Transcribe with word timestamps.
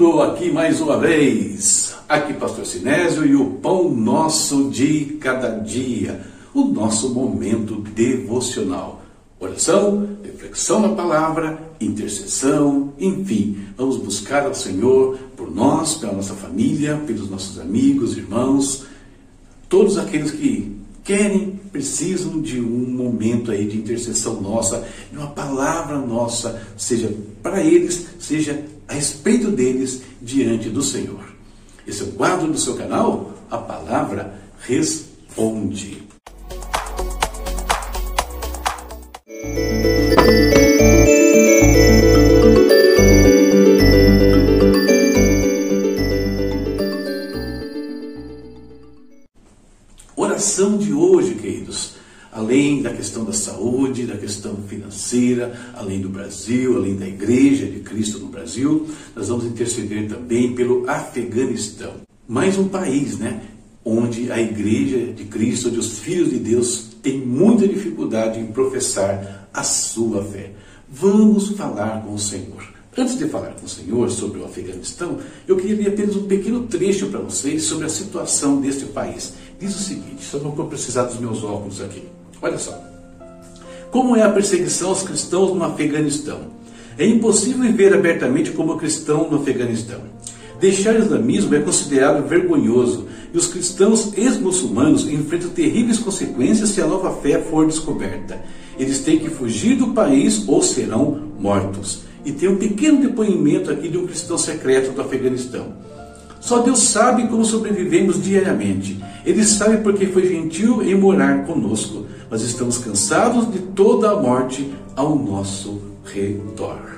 Chegando 0.00 0.22
aqui 0.22 0.50
mais 0.50 0.80
uma 0.80 0.96
vez, 0.96 1.94
aqui 2.08 2.32
Pastor 2.32 2.64
Sinésio 2.64 3.26
e 3.26 3.36
o 3.36 3.56
pão 3.56 3.90
nosso 3.90 4.70
de 4.70 5.18
cada 5.20 5.58
dia, 5.58 6.22
o 6.54 6.64
nosso 6.64 7.10
momento 7.10 7.82
devocional. 7.82 9.02
Oração, 9.38 10.08
reflexão 10.24 10.80
na 10.80 10.88
palavra, 10.88 11.74
intercessão, 11.78 12.94
enfim, 12.98 13.58
vamos 13.76 13.98
buscar 13.98 14.46
ao 14.46 14.54
Senhor 14.54 15.18
por 15.36 15.54
nós, 15.54 15.96
pela 15.96 16.14
nossa 16.14 16.32
família, 16.32 16.96
pelos 17.06 17.28
nossos 17.28 17.60
amigos, 17.60 18.16
irmãos, 18.16 18.86
todos 19.68 19.98
aqueles 19.98 20.30
que 20.30 20.80
querem, 21.04 21.60
precisam 21.70 22.40
de 22.40 22.58
um 22.58 22.90
momento 22.90 23.50
aí 23.50 23.66
de 23.66 23.76
intercessão 23.76 24.40
nossa, 24.40 24.82
de 25.12 25.18
uma 25.18 25.28
palavra 25.28 25.98
nossa, 25.98 26.62
seja 26.74 27.14
para 27.42 27.62
eles, 27.62 28.06
seja 28.18 28.64
a 28.90 28.92
respeito 28.92 29.52
deles 29.52 30.02
diante 30.20 30.68
do 30.68 30.82
Senhor. 30.82 31.24
Esse 31.86 32.02
é 32.02 32.06
o 32.06 32.12
quadro 32.12 32.48
do 32.48 32.58
seu 32.58 32.74
canal, 32.74 33.32
a 33.48 33.56
palavra 33.56 34.34
responde. 34.66 36.09
Da 52.82 52.92
questão 52.92 53.24
da 53.24 53.32
saúde, 53.32 54.06
da 54.06 54.16
questão 54.16 54.56
financeira, 54.68 55.72
além 55.74 56.00
do 56.00 56.08
Brasil, 56.08 56.76
além 56.76 56.96
da 56.96 57.06
Igreja 57.06 57.66
de 57.66 57.80
Cristo 57.80 58.18
no 58.18 58.26
Brasil, 58.26 58.88
nós 59.14 59.28
vamos 59.28 59.44
interceder 59.44 60.08
também 60.08 60.54
pelo 60.54 60.88
Afeganistão. 60.88 61.94
Mais 62.26 62.58
um 62.58 62.68
país, 62.68 63.18
né? 63.18 63.42
Onde 63.84 64.30
a 64.30 64.40
Igreja 64.40 65.12
de 65.12 65.24
Cristo, 65.24 65.68
onde 65.68 65.78
os 65.78 65.98
filhos 65.98 66.30
de 66.30 66.38
Deus 66.38 66.90
têm 67.02 67.18
muita 67.18 67.66
dificuldade 67.66 68.38
em 68.38 68.46
professar 68.46 69.48
a 69.52 69.62
sua 69.62 70.22
fé. 70.24 70.52
Vamos 70.88 71.50
falar 71.50 72.02
com 72.02 72.14
o 72.14 72.18
Senhor. 72.18 72.80
Antes 72.96 73.16
de 73.16 73.28
falar 73.28 73.54
com 73.54 73.66
o 73.66 73.68
Senhor 73.68 74.10
sobre 74.10 74.40
o 74.40 74.44
Afeganistão, 74.44 75.18
eu 75.46 75.56
queria 75.56 75.76
ler 75.76 75.88
apenas 75.88 76.16
um 76.16 76.26
pequeno 76.26 76.66
trecho 76.66 77.06
para 77.06 77.20
vocês 77.20 77.62
sobre 77.62 77.86
a 77.86 77.88
situação 77.88 78.60
deste 78.60 78.84
país. 78.86 79.34
Diz 79.60 79.74
o 79.76 79.78
seguinte, 79.78 80.24
só 80.24 80.38
não 80.38 80.50
vou 80.50 80.66
precisar 80.66 81.04
dos 81.04 81.18
meus 81.20 81.44
óculos 81.44 81.80
aqui. 81.80 82.02
Olha 82.42 82.58
só. 82.58 82.78
Como 83.90 84.16
é 84.16 84.22
a 84.22 84.30
perseguição 84.30 84.90
aos 84.90 85.02
cristãos 85.02 85.52
no 85.52 85.64
Afeganistão? 85.64 86.40
É 86.96 87.06
impossível 87.06 87.62
viver 87.62 87.92
abertamente 87.94 88.50
como 88.52 88.76
cristão 88.76 89.28
no 89.30 89.38
Afeganistão. 89.38 90.00
Deixar 90.60 90.94
o 90.94 90.98
islamismo 90.98 91.54
é 91.54 91.60
considerado 91.60 92.28
vergonhoso 92.28 93.06
e 93.32 93.38
os 93.38 93.46
cristãos 93.46 94.12
ex-muçulmanos 94.16 95.08
enfrentam 95.08 95.50
terríveis 95.50 95.98
consequências 95.98 96.70
se 96.70 96.82
a 96.82 96.86
nova 96.86 97.12
fé 97.20 97.40
for 97.40 97.66
descoberta. 97.66 98.38
Eles 98.78 99.00
têm 99.00 99.18
que 99.18 99.30
fugir 99.30 99.76
do 99.76 99.88
país 99.88 100.46
ou 100.46 100.62
serão 100.62 101.20
mortos. 101.38 102.02
E 102.24 102.32
tem 102.32 102.48
um 102.48 102.56
pequeno 102.56 103.00
depoimento 103.00 103.70
aqui 103.70 103.88
de 103.88 103.96
um 103.96 104.06
cristão 104.06 104.36
secreto 104.36 104.92
do 104.92 105.00
Afeganistão. 105.00 105.72
Só 106.40 106.58
Deus 106.60 106.82
sabe 106.88 107.28
como 107.28 107.44
sobrevivemos 107.44 108.22
diariamente. 108.22 109.02
Ele 109.24 109.44
sabe 109.44 109.78
porque 109.78 110.06
foi 110.06 110.26
gentil 110.26 110.82
em 110.82 110.94
morar 110.94 111.46
conosco 111.46 112.06
mas 112.30 112.42
estamos 112.42 112.78
cansados 112.78 113.50
de 113.52 113.58
toda 113.58 114.10
a 114.10 114.16
morte 114.20 114.72
ao 114.94 115.16
nosso 115.16 115.80
redor. 116.04 116.90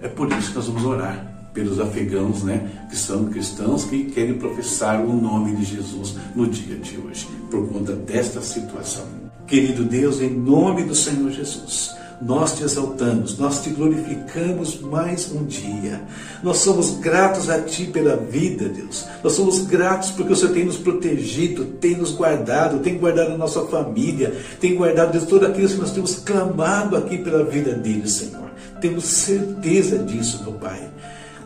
É 0.00 0.08
por 0.08 0.32
isso 0.32 0.50
que 0.50 0.56
nós 0.56 0.66
vamos 0.66 0.84
orar 0.84 1.50
pelos 1.52 1.78
afegãos, 1.78 2.42
né, 2.42 2.86
que 2.90 2.96
são 2.96 3.26
cristãos 3.26 3.84
que 3.84 4.06
querem 4.06 4.34
professar 4.34 5.00
o 5.00 5.12
nome 5.12 5.54
de 5.56 5.64
Jesus 5.64 6.16
no 6.34 6.48
dia 6.48 6.76
de 6.76 6.98
hoje, 6.98 7.28
por 7.50 7.68
conta 7.68 7.92
desta 7.92 8.40
situação. 8.40 9.04
Querido 9.46 9.84
Deus, 9.84 10.20
em 10.20 10.30
nome 10.30 10.82
do 10.84 10.94
Senhor 10.94 11.30
Jesus, 11.30 11.94
nós 12.20 12.56
te 12.56 12.64
exaltamos, 12.64 13.38
nós 13.38 13.62
te 13.62 13.70
glorificamos 13.70 14.80
mais 14.80 15.30
um 15.32 15.44
dia. 15.44 16.02
Nós 16.42 16.58
somos 16.58 16.98
gratos 16.98 17.50
a 17.50 17.60
Ti 17.60 17.86
pela 17.86 18.16
vida, 18.16 18.68
Deus. 18.68 19.04
Nós 19.22 19.32
somos 19.32 19.60
gratos 19.66 20.10
porque 20.10 20.32
o 20.32 20.36
Senhor 20.36 20.52
tem 20.52 20.64
nos 20.64 20.76
protegido, 20.76 21.64
tem 21.64 21.96
nos 21.96 22.12
guardado, 22.12 22.78
tem 22.78 22.96
guardado 22.96 23.32
a 23.32 23.38
nossa 23.38 23.62
família, 23.66 24.34
tem 24.60 24.74
guardado, 24.74 25.12
Deus, 25.12 25.24
todos 25.24 25.48
aqueles 25.48 25.72
que 25.72 25.80
nós 25.80 25.92
temos 25.92 26.16
clamado 26.16 26.96
aqui 26.96 27.18
pela 27.18 27.44
vida 27.44 27.72
deles, 27.72 28.12
Senhor. 28.12 28.50
Temos 28.80 29.04
certeza 29.04 29.98
disso, 29.98 30.42
meu 30.42 30.52
Pai. 30.52 30.88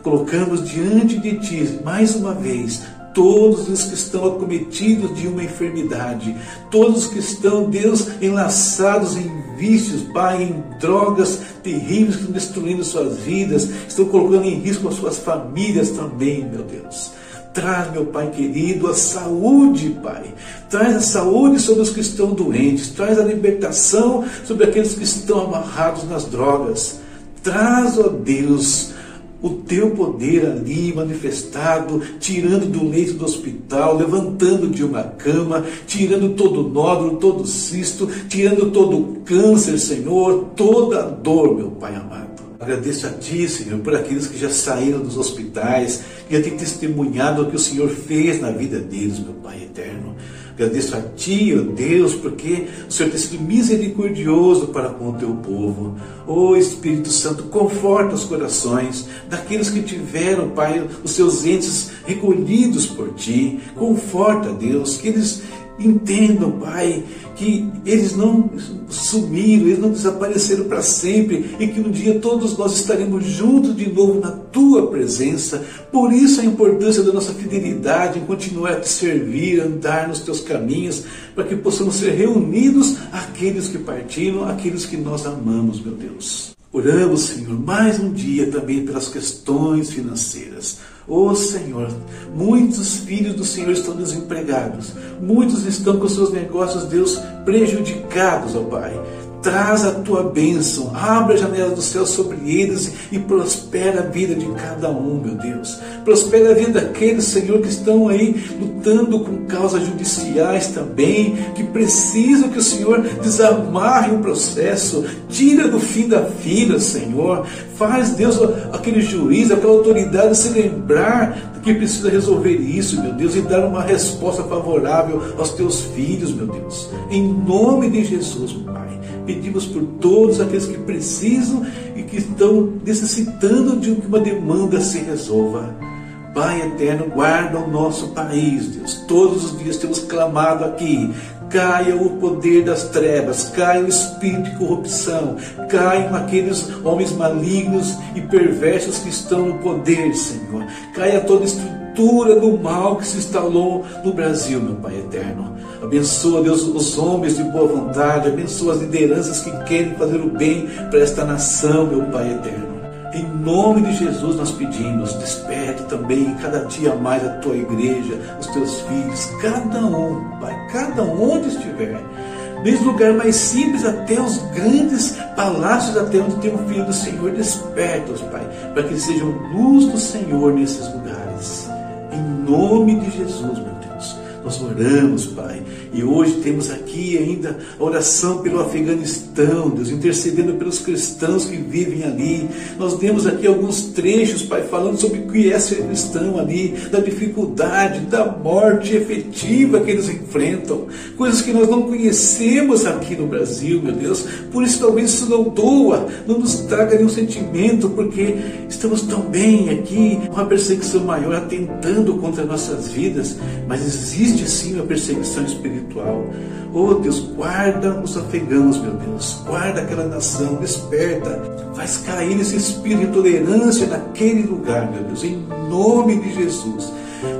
Colocamos 0.03 0.69
diante 0.69 1.17
de 1.17 1.39
Ti, 1.39 1.79
mais 1.83 2.15
uma 2.15 2.33
vez, 2.33 2.81
todos 3.13 3.67
os 3.67 3.85
que 3.85 3.95
estão 3.95 4.25
acometidos 4.25 5.17
de 5.19 5.27
uma 5.27 5.43
enfermidade, 5.43 6.35
todos 6.71 7.07
que 7.07 7.19
estão, 7.19 7.69
Deus, 7.69 8.07
enlaçados 8.21 9.17
em 9.17 9.48
vícios, 9.59 10.03
Pai, 10.13 10.43
em 10.43 10.63
drogas 10.79 11.39
terríveis 11.61 12.15
que 12.15 12.21
estão 12.21 12.31
destruindo 12.31 12.83
suas 12.83 13.17
vidas, 13.17 13.69
estão 13.87 14.05
colocando 14.05 14.45
em 14.45 14.59
risco 14.59 14.87
as 14.87 14.95
suas 14.95 15.19
famílias 15.19 15.89
também, 15.91 16.45
meu 16.45 16.63
Deus. 16.63 17.11
Traz, 17.53 17.91
meu 17.91 18.05
Pai 18.05 18.29
querido, 18.29 18.87
a 18.87 18.93
saúde, 18.93 19.97
Pai. 20.01 20.33
Traz 20.69 20.95
a 20.95 21.01
saúde 21.01 21.59
sobre 21.59 21.81
os 21.81 21.89
que 21.89 21.99
estão 21.99 22.33
doentes. 22.33 22.89
Traz 22.89 23.19
a 23.19 23.23
libertação 23.23 24.23
sobre 24.45 24.65
aqueles 24.65 24.93
que 24.93 25.03
estão 25.03 25.45
amarrados 25.45 26.07
nas 26.07 26.25
drogas. 26.25 26.99
Traz, 27.43 27.97
ó 27.97 28.07
Deus, 28.07 28.93
o 29.41 29.49
teu 29.49 29.91
poder 29.91 30.45
ali 30.45 30.93
manifestado, 30.93 32.01
tirando 32.19 32.65
do 32.65 32.87
leito 32.87 33.13
do 33.13 33.25
hospital, 33.25 33.97
levantando 33.97 34.67
de 34.67 34.83
uma 34.83 35.03
cama, 35.03 35.65
tirando 35.87 36.35
todo 36.35 36.69
nódulo, 36.69 37.17
todo 37.17 37.45
cisto, 37.47 38.07
tirando 38.27 38.71
todo 38.71 39.21
câncer, 39.23 39.77
Senhor, 39.79 40.51
toda 40.55 41.03
dor, 41.03 41.55
meu 41.55 41.71
Pai 41.71 41.95
amado. 41.95 42.29
Agradeço 42.59 43.07
a 43.07 43.11
Ti, 43.11 43.47
Senhor, 43.47 43.79
por 43.79 43.95
aqueles 43.95 44.27
que 44.27 44.37
já 44.37 44.49
saíram 44.49 44.99
dos 44.99 45.17
hospitais, 45.17 46.03
que 46.27 46.35
já 46.35 46.43
têm 46.43 46.57
testemunhado 46.57 47.43
o 47.43 47.49
que 47.49 47.55
o 47.55 47.59
Senhor 47.59 47.89
fez 47.89 48.41
na 48.41 48.51
vida 48.51 48.79
deles, 48.79 49.17
meu 49.19 49.33
Pai 49.35 49.63
eterno. 49.63 50.15
Agradeço 50.59 50.97
a 50.97 51.01
Ti, 51.15 51.55
ó 51.57 51.61
Deus, 51.61 52.15
porque 52.15 52.67
o 52.85 52.91
Senhor 52.91 53.09
tem 53.09 53.17
sido 53.17 53.41
misericordioso 53.41 54.67
para 54.67 54.89
com 54.89 55.11
o 55.11 55.13
Teu 55.13 55.33
povo. 55.35 55.95
Ó 56.27 56.53
Espírito 56.57 57.09
Santo, 57.09 57.43
conforta 57.43 58.15
os 58.15 58.25
corações 58.25 59.07
daqueles 59.29 59.69
que 59.69 59.81
tiveram, 59.81 60.49
Pai, 60.49 60.85
os 61.01 61.11
seus 61.11 61.45
entes 61.45 61.91
recolhidos 62.05 62.85
por 62.85 63.13
Ti. 63.13 63.61
Conforta, 63.73 64.51
Deus, 64.51 64.97
que 64.97 65.07
eles 65.07 65.43
entendam, 65.79 66.51
Pai, 66.51 67.03
que 67.35 67.67
eles 67.85 68.15
não 68.15 68.49
sumiram, 68.89 69.67
eles 69.67 69.79
não 69.79 69.91
desapareceram 69.91 70.65
para 70.65 70.81
sempre 70.81 71.55
e 71.59 71.67
que 71.67 71.79
um 71.79 71.89
dia 71.89 72.19
todos 72.19 72.57
nós 72.57 72.75
estaremos 72.75 73.25
juntos 73.25 73.75
de 73.75 73.89
novo 73.89 74.19
na 74.19 74.31
tua 74.31 74.87
presença. 74.87 75.63
Por 75.91 76.11
isso 76.11 76.41
a 76.41 76.45
importância 76.45 77.03
da 77.03 77.13
nossa 77.13 77.33
fidelidade 77.33 78.19
em 78.19 78.25
continuar 78.25 78.73
a 78.73 78.79
te 78.79 78.89
servir, 78.89 79.61
andar 79.61 80.07
nos 80.07 80.19
teus 80.19 80.41
caminhos, 80.41 81.03
para 81.33 81.45
que 81.45 81.55
possamos 81.55 81.95
ser 81.95 82.11
reunidos 82.11 82.97
aqueles 83.11 83.67
que 83.69 83.77
partiram, 83.77 84.47
aqueles 84.47 84.85
que 84.85 84.97
nós 84.97 85.25
amamos, 85.25 85.81
meu 85.81 85.93
Deus. 85.93 86.58
Oramos, 86.71 87.21
Senhor, 87.21 87.59
mais 87.59 87.99
um 87.99 88.13
dia 88.13 88.51
também 88.51 88.85
pelas 88.85 89.07
questões 89.07 89.89
financeiras. 89.89 90.77
Oh 91.07 91.33
Senhor, 91.33 91.91
muitos 92.35 92.97
filhos 92.97 93.33
do 93.33 93.43
Senhor 93.43 93.71
estão 93.71 93.95
desempregados, 93.95 94.93
muitos 95.19 95.65
estão 95.65 95.97
com 95.97 96.07
seus 96.07 96.31
negócios, 96.31 96.83
Deus, 96.83 97.19
prejudicados, 97.43 98.55
ó 98.55 98.59
oh 98.59 98.65
Pai. 98.65 98.93
Traz 99.41 99.85
a 99.85 99.91
tua 99.91 100.23
bênção, 100.23 100.91
abre 100.93 101.35
a 101.35 101.37
janela 101.37 101.69
do 101.69 101.81
céu 101.81 102.05
sobre 102.05 102.37
eles 102.51 102.91
e 103.09 103.17
prospera 103.17 104.01
a 104.01 104.03
vida 104.03 104.35
de 104.35 104.45
cada 104.47 104.89
um, 104.89 105.21
meu 105.21 105.35
Deus. 105.35 105.79
Prospera 106.03 106.51
a 106.51 106.53
vida 106.53 106.81
daqueles, 106.81 107.23
Senhor, 107.25 107.61
que 107.61 107.69
estão 107.69 108.09
aí 108.09 108.35
lutando 108.59 109.21
com 109.21 109.45
causas 109.45 109.85
judiciais 109.85 110.67
também, 110.67 111.37
que 111.55 111.63
precisam 111.63 112.49
que 112.49 112.59
o 112.59 112.63
Senhor 112.63 113.01
desamarre 113.21 114.13
o 114.13 114.19
processo, 114.19 115.05
tira 115.29 115.69
do 115.69 115.79
fim 115.79 116.07
da 116.07 116.25
fila, 116.25 116.79
Senhor. 116.79 117.45
Faz, 117.75 118.09
Deus, 118.09 118.37
aquele 118.73 119.01
juiz, 119.01 119.51
aquela 119.51 119.71
autoridade 119.71 120.37
se 120.37 120.49
lembrar 120.49 121.48
que 121.61 121.73
precisa 121.73 122.09
resolver 122.09 122.55
isso, 122.55 123.01
meu 123.01 123.13
Deus, 123.13 123.35
e 123.35 123.41
dar 123.41 123.65
uma 123.65 123.83
resposta 123.83 124.43
favorável 124.43 125.21
aos 125.37 125.51
teus 125.51 125.81
filhos, 125.81 126.33
meu 126.33 126.47
Deus. 126.47 126.89
Em 127.09 127.21
nome 127.21 127.89
de 127.89 128.03
Jesus, 128.03 128.53
Pai 128.53 128.89
pedimos 129.29 129.67
por 129.67 129.83
todos 130.01 130.41
aqueles 130.41 130.65
que 130.65 130.77
precisam 130.79 131.63
e 131.95 132.01
que 132.01 132.17
estão 132.17 132.73
necessitando 132.83 133.77
de 133.77 133.93
que 133.93 134.07
uma 134.07 134.19
demanda 134.19 134.81
se 134.81 134.97
resolva. 134.97 135.75
Pai 136.33 136.61
eterno, 136.61 137.11
guarda 137.13 137.59
o 137.59 137.69
nosso 137.69 138.09
país, 138.09 138.67
Deus. 138.69 138.95
Todos 139.07 139.45
os 139.45 139.59
dias 139.59 139.77
temos 139.77 139.99
clamado 139.99 140.65
aqui. 140.65 141.13
Caia 141.49 141.95
o 141.95 142.17
poder 142.17 142.63
das 142.63 142.83
trevas, 142.83 143.49
caia 143.49 143.83
o 143.83 143.87
espírito 143.87 144.43
de 144.43 144.55
corrupção, 144.55 145.35
caiam 145.67 146.15
aqueles 146.15 146.69
homens 146.83 147.11
malignos 147.11 147.97
e 148.15 148.21
perversos 148.21 148.99
que 148.99 149.09
estão 149.09 149.47
no 149.47 149.57
poder, 149.59 150.13
Senhor. 150.13 150.65
Caia 150.93 151.21
toda 151.21 151.45
estrutura 151.45 152.39
do 152.39 152.57
mal 152.57 152.97
que 152.97 153.05
se 153.05 153.17
instalou 153.17 153.85
no 154.03 154.13
Brasil, 154.13 154.61
meu 154.61 154.75
Pai 154.75 154.97
eterno. 154.97 155.57
Abençoa, 155.81 156.43
Deus, 156.43 156.63
os 156.63 156.97
homens 156.97 157.37
de 157.37 157.43
boa 157.43 157.67
vontade, 157.67 158.27
abençoa 158.27 158.73
as 158.73 158.81
lideranças 158.81 159.41
que 159.41 159.51
querem 159.63 159.95
fazer 159.95 160.17
o 160.17 160.29
bem 160.29 160.67
para 160.89 160.99
esta 160.99 161.25
nação, 161.25 161.87
meu 161.87 162.03
Pai 162.03 162.31
eterno. 162.31 162.78
Em 163.13 163.23
nome 163.23 163.81
de 163.81 163.95
Jesus 163.95 164.35
nós 164.35 164.51
pedimos, 164.51 165.13
desperta 165.15 165.83
também 165.85 166.35
cada 166.35 166.65
dia 166.65 166.93
mais 166.93 167.25
a 167.25 167.29
tua 167.37 167.55
igreja, 167.55 168.37
os 168.39 168.47
teus 168.47 168.81
filhos, 168.81 169.25
cada 169.41 169.79
um, 169.85 170.39
Pai, 170.39 170.55
cada 170.71 171.03
um 171.03 171.31
onde 171.31 171.47
estiver. 171.47 171.99
Desde 172.63 172.83
o 172.83 172.91
lugar 172.91 173.13
mais 173.13 173.35
simples 173.35 173.83
até 173.85 174.21
os 174.21 174.37
grandes 174.53 175.11
palácios, 175.35 175.97
até 175.97 176.19
onde 176.19 176.35
tem 176.35 176.53
o 176.53 176.57
filho 176.67 176.85
do 176.85 176.93
Senhor, 176.93 177.31
desperta-os, 177.31 178.21
Pai, 178.23 178.47
para 178.73 178.83
que 178.83 178.89
eles 178.89 179.03
sejam 179.03 179.29
luz 179.53 179.85
do 179.85 179.97
Senhor 179.97 180.53
nesses 180.53 180.93
lugares. 180.93 181.67
Em 182.11 182.21
nome 182.21 182.99
de 182.99 183.09
Jesus, 183.17 183.57
meu 183.57 183.79
nós 184.49 184.61
oramos, 184.61 185.27
Pai, 185.27 185.61
e 185.91 186.03
hoje 186.03 186.33
temos 186.43 186.69
aqui 186.69 187.17
ainda 187.17 187.57
a 187.79 187.83
oração 187.83 188.39
pelo 188.39 188.59
Afeganistão, 188.59 189.69
Deus, 189.69 189.89
intercedendo 189.89 190.53
pelos 190.53 190.79
cristãos 190.79 191.45
que 191.45 191.57
vivem 191.57 192.03
ali. 192.03 192.47
Nós 192.77 192.97
temos 192.97 193.25
aqui 193.25 193.47
alguns 193.47 193.85
trechos, 193.87 194.43
Pai, 194.43 194.63
falando 194.63 194.99
sobre 194.99 195.19
o 195.19 195.27
que 195.27 195.51
é 195.51 195.57
ser 195.57 195.83
cristão 195.87 196.37
ali, 196.37 196.75
da 196.91 196.99
dificuldade, 196.99 198.01
da 198.01 198.25
morte 198.25 198.95
efetiva 198.95 199.79
que 199.79 199.91
eles 199.91 200.09
enfrentam, 200.09 200.87
coisas 201.17 201.41
que 201.41 201.51
nós 201.51 201.67
não 201.67 201.83
conhecemos 201.83 202.85
aqui 202.85 203.15
no 203.15 203.25
Brasil, 203.25 203.81
meu 203.81 203.93
Deus. 203.93 204.25
Por 204.51 204.63
isso, 204.63 204.79
talvez 204.79 205.09
isso 205.09 205.27
não 205.27 205.43
doa, 205.43 206.07
não 206.27 206.39
nos 206.39 206.55
traga 206.61 206.95
nenhum 206.95 207.09
sentimento, 207.09 207.89
porque 207.89 208.35
estamos 208.69 209.01
tão 209.01 209.21
bem 209.21 209.69
aqui, 209.71 210.19
uma 210.31 210.45
perseguição 210.45 211.03
maior 211.03 211.35
atentando 211.35 212.15
contra 212.17 212.45
nossas 212.45 212.89
vidas, 212.89 213.37
mas 213.67 213.85
existe 213.85 214.47
sim 214.47 214.79
a 214.79 214.83
perseguição 214.83 215.43
espiritual. 215.43 215.78
Oh 216.73 216.93
Deus, 216.95 217.19
guarda 217.35 217.99
os 217.99 218.15
afegãos, 218.15 218.79
meu 218.79 218.91
Deus, 218.91 219.41
guarda 219.45 219.81
aquela 219.81 220.05
nação, 220.05 220.55
desperta, 220.55 221.41
faz 221.73 221.97
cair 221.97 222.39
esse 222.39 222.57
espírito 222.57 222.99
de 223.23 223.35
intolerância 223.37 223.87
naquele 223.87 224.43
lugar, 224.43 224.91
meu 224.91 225.03
Deus, 225.03 225.23
em 225.23 225.43
nome 225.69 226.19
de 226.19 226.35
Jesus. 226.35 226.91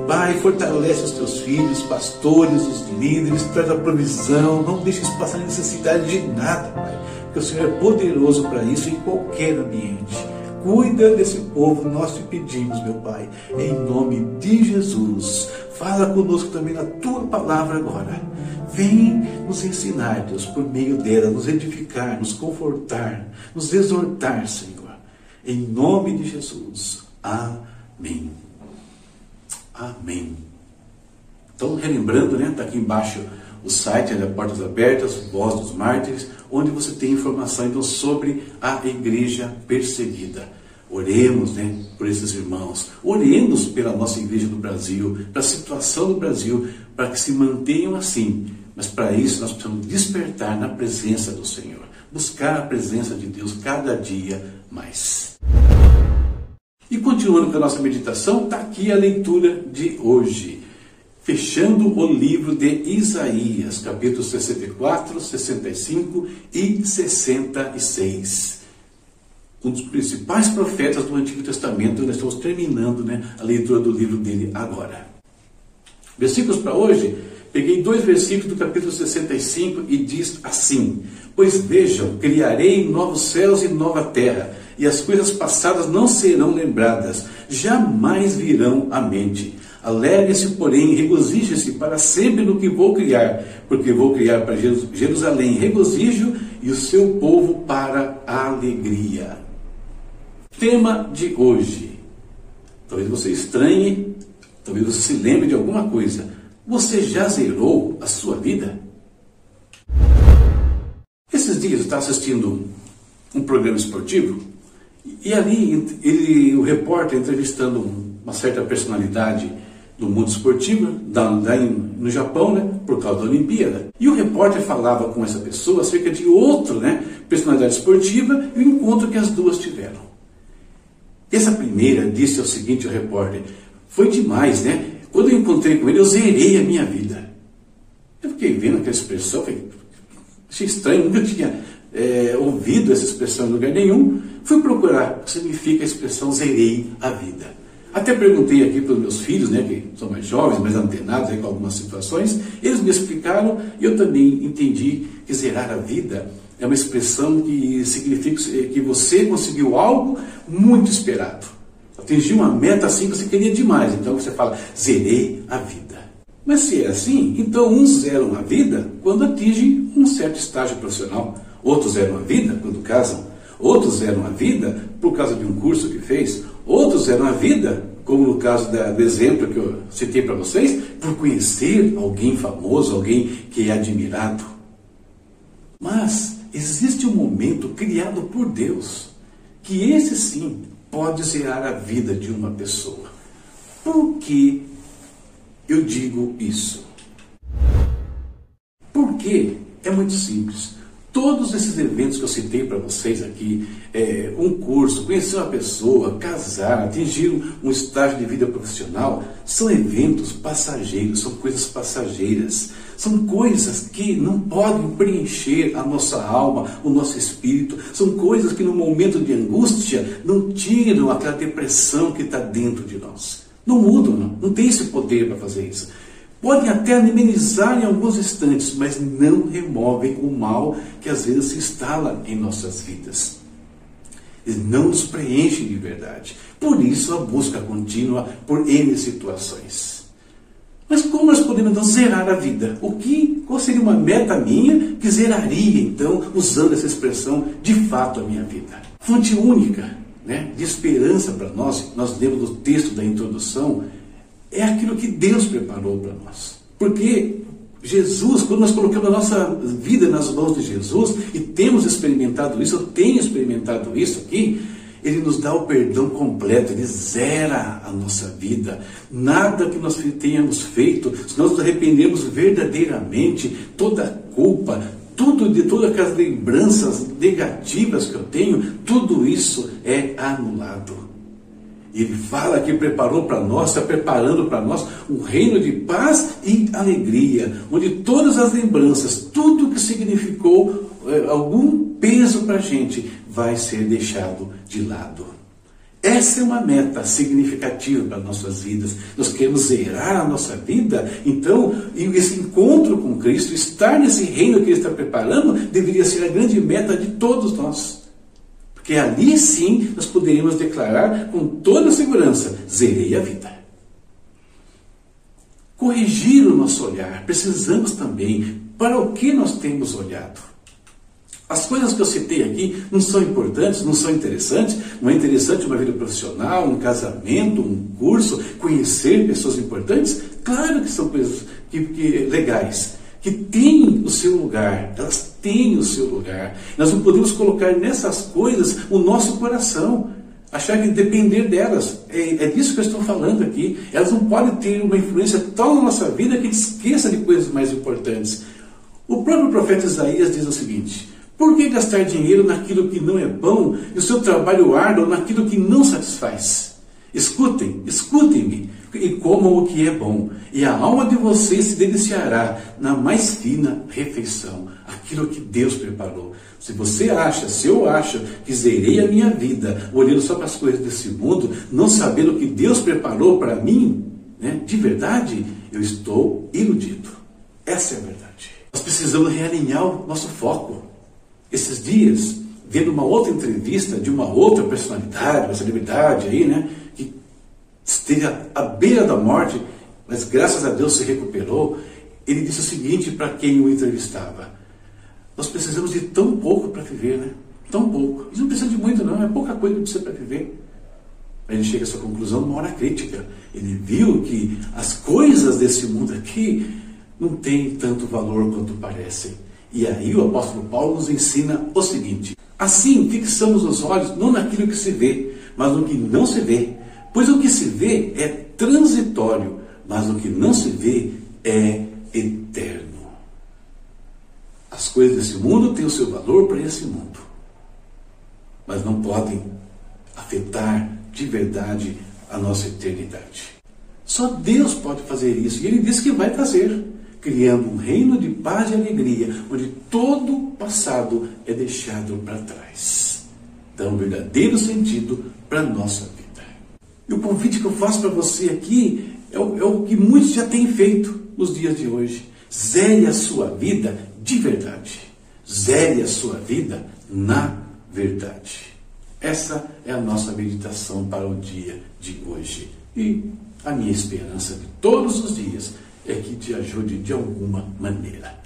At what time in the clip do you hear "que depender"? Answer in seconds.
340.81-341.47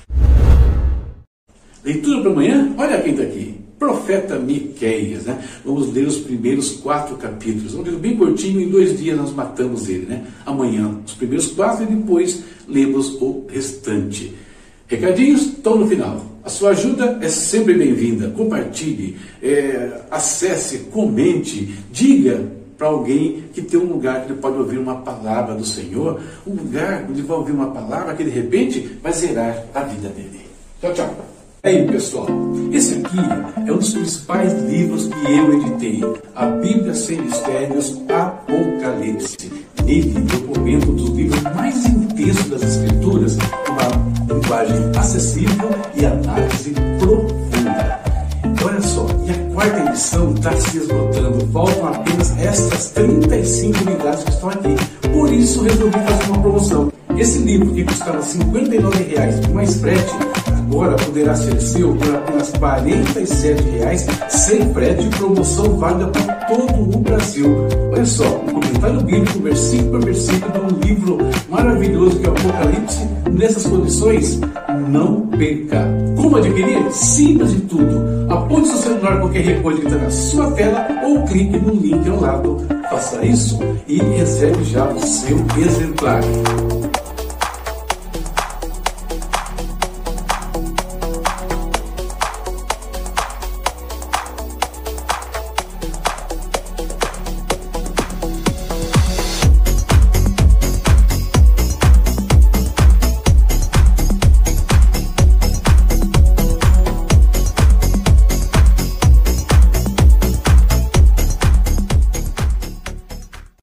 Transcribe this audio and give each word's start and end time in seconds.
Leitura 1.84 2.22
para 2.22 2.32
amanhã? 2.32 2.74
Olha 2.78 3.02
quem 3.02 3.12
está 3.12 3.24
aqui 3.24 3.63
profeta 3.84 4.40
Miqueias, 4.40 5.26
né? 5.26 5.44
Vamos 5.66 5.94
ler 5.94 6.08
os 6.08 6.18
primeiros 6.18 6.72
quatro 6.72 7.18
capítulos. 7.18 7.74
Um 7.76 7.84
livro 7.84 8.00
bem 8.00 8.16
curtinho, 8.16 8.62
em 8.62 8.70
dois 8.70 8.98
dias 8.98 9.18
nós 9.18 9.34
matamos 9.34 9.90
ele, 9.90 10.06
né? 10.06 10.26
Amanhã 10.46 11.00
os 11.06 11.14
primeiros 11.14 11.48
quatro 11.48 11.84
e 11.84 11.88
depois 11.88 12.44
lemos 12.68 13.22
o 13.22 13.46
restante. 13.50 14.34
Recadinhos 14.88 15.42
estão 15.42 15.78
no 15.78 15.88
final. 15.88 16.26
A 16.44 16.50
sua 16.50 16.72
ajuda 16.72 17.20
é 17.22 17.30
sempre 17.30 17.74
bem-vinda. 17.74 18.30
Compartilhe, 18.30 19.18
é, 19.42 20.02
acesse, 20.10 20.80
comente, 20.92 21.74
diga 21.92 22.42
para 22.78 22.88
alguém 22.88 23.44
que 23.54 23.62
tem 23.62 23.80
um 23.80 23.86
lugar 23.86 24.26
que 24.26 24.32
ele 24.32 24.40
pode 24.40 24.58
ouvir 24.58 24.78
uma 24.78 24.96
palavra 24.98 25.56
do 25.56 25.66
Senhor, 25.66 26.22
um 26.46 26.54
lugar 26.54 27.06
onde 27.10 27.22
vai 27.22 27.38
ouvir 27.38 27.52
uma 27.52 27.72
palavra 27.72 28.14
que 28.14 28.24
de 28.24 28.30
repente 28.30 28.98
vai 29.02 29.14
zerar 29.14 29.66
a 29.74 29.82
vida 29.82 30.10
dele. 30.10 30.42
Tchau, 30.82 30.94
tchau. 30.94 31.33
E 31.66 31.70
aí, 31.70 31.88
pessoal, 31.88 32.28
esse 32.74 32.96
aqui 32.96 33.18
é 33.66 33.72
um 33.72 33.78
dos 33.78 33.94
principais 33.94 34.52
livros 34.64 35.08
que 35.08 35.32
eu 35.32 35.54
editei, 35.54 36.02
a 36.36 36.48
Bíblia 36.48 36.94
Sem 36.94 37.22
Mistérios, 37.22 38.02
Apocalipse. 38.10 39.50
Nele 39.86 40.14
eu 40.34 40.42
comento 40.42 40.92
um 40.92 40.96
dos 40.96 41.10
livros 41.12 41.42
mais 41.56 41.86
intensos 41.86 42.50
das 42.50 42.64
Escrituras, 42.64 43.38
uma 43.70 44.36
linguagem 44.36 44.92
acessível 44.98 45.70
e 45.96 46.06
análise 46.06 46.74
profunda. 47.00 48.00
Olha 48.66 48.82
só, 48.82 49.08
e 49.26 49.32
a 49.32 49.54
quarta 49.54 49.90
edição 49.90 50.34
está 50.34 50.52
se 50.58 50.80
esgotando, 50.80 51.48
faltam 51.48 51.88
apenas 51.88 52.38
estas 52.40 52.90
35 52.90 53.84
unidades 53.90 54.24
que 54.26 54.32
estão 54.32 54.50
aqui. 54.50 54.76
Por 55.14 55.32
isso 55.32 55.64
resolvi 55.64 55.98
fazer 55.98 56.30
uma 56.30 56.42
promoção. 56.42 56.92
Esse 57.18 57.38
livro 57.38 57.74
que 57.74 57.86
custava 57.86 58.18
R$ 58.18 58.24
59,00 58.24 59.54
mais 59.54 59.76
frete, 59.78 60.12
poderá 61.24 61.36
ser 61.36 61.62
seu 61.62 61.96
por 61.96 62.16
apenas 62.16 62.52
R$ 62.52 62.60
47,00 62.60 64.30
sem 64.30 64.74
frete 64.74 65.08
promoção 65.18 65.78
válida 65.78 66.08
para 66.08 66.34
todo 66.34 66.98
o 66.98 67.00
Brasil. 67.00 67.68
Olha 67.92 68.06
só, 68.06 68.24
comentário 68.24 69.02
bíblico, 69.02 69.40
versículo 69.40 69.92
por 69.92 70.06
versículo, 70.06 70.52
de 70.52 70.60
um 70.60 70.80
livro 70.80 71.18
maravilhoso 71.50 72.20
que 72.20 72.26
é 72.26 72.30
o 72.30 72.34
Apocalipse. 72.34 73.08
Nessas 73.32 73.66
condições, 73.66 74.40
não 74.90 75.28
perca. 75.28 75.88
Como 76.16 76.38
adquirir? 76.38 76.92
Simples 76.92 77.52
de 77.52 77.62
tudo. 77.62 78.32
Aponte 78.32 78.68
seu 78.68 78.78
celular 78.78 79.20
qualquer 79.20 79.62
code 79.62 79.82
que 79.82 79.88
está 79.88 79.98
na 79.98 80.10
sua 80.10 80.52
tela 80.52 80.88
ou 81.04 81.24
clique 81.24 81.58
no 81.58 81.74
link 81.74 82.08
ao 82.10 82.20
lado. 82.20 82.58
Faça 82.90 83.26
isso 83.26 83.60
e 83.88 83.98
reserve 83.98 84.64
já 84.66 84.88
o 84.88 85.00
seu 85.00 85.38
exemplar. 85.58 86.22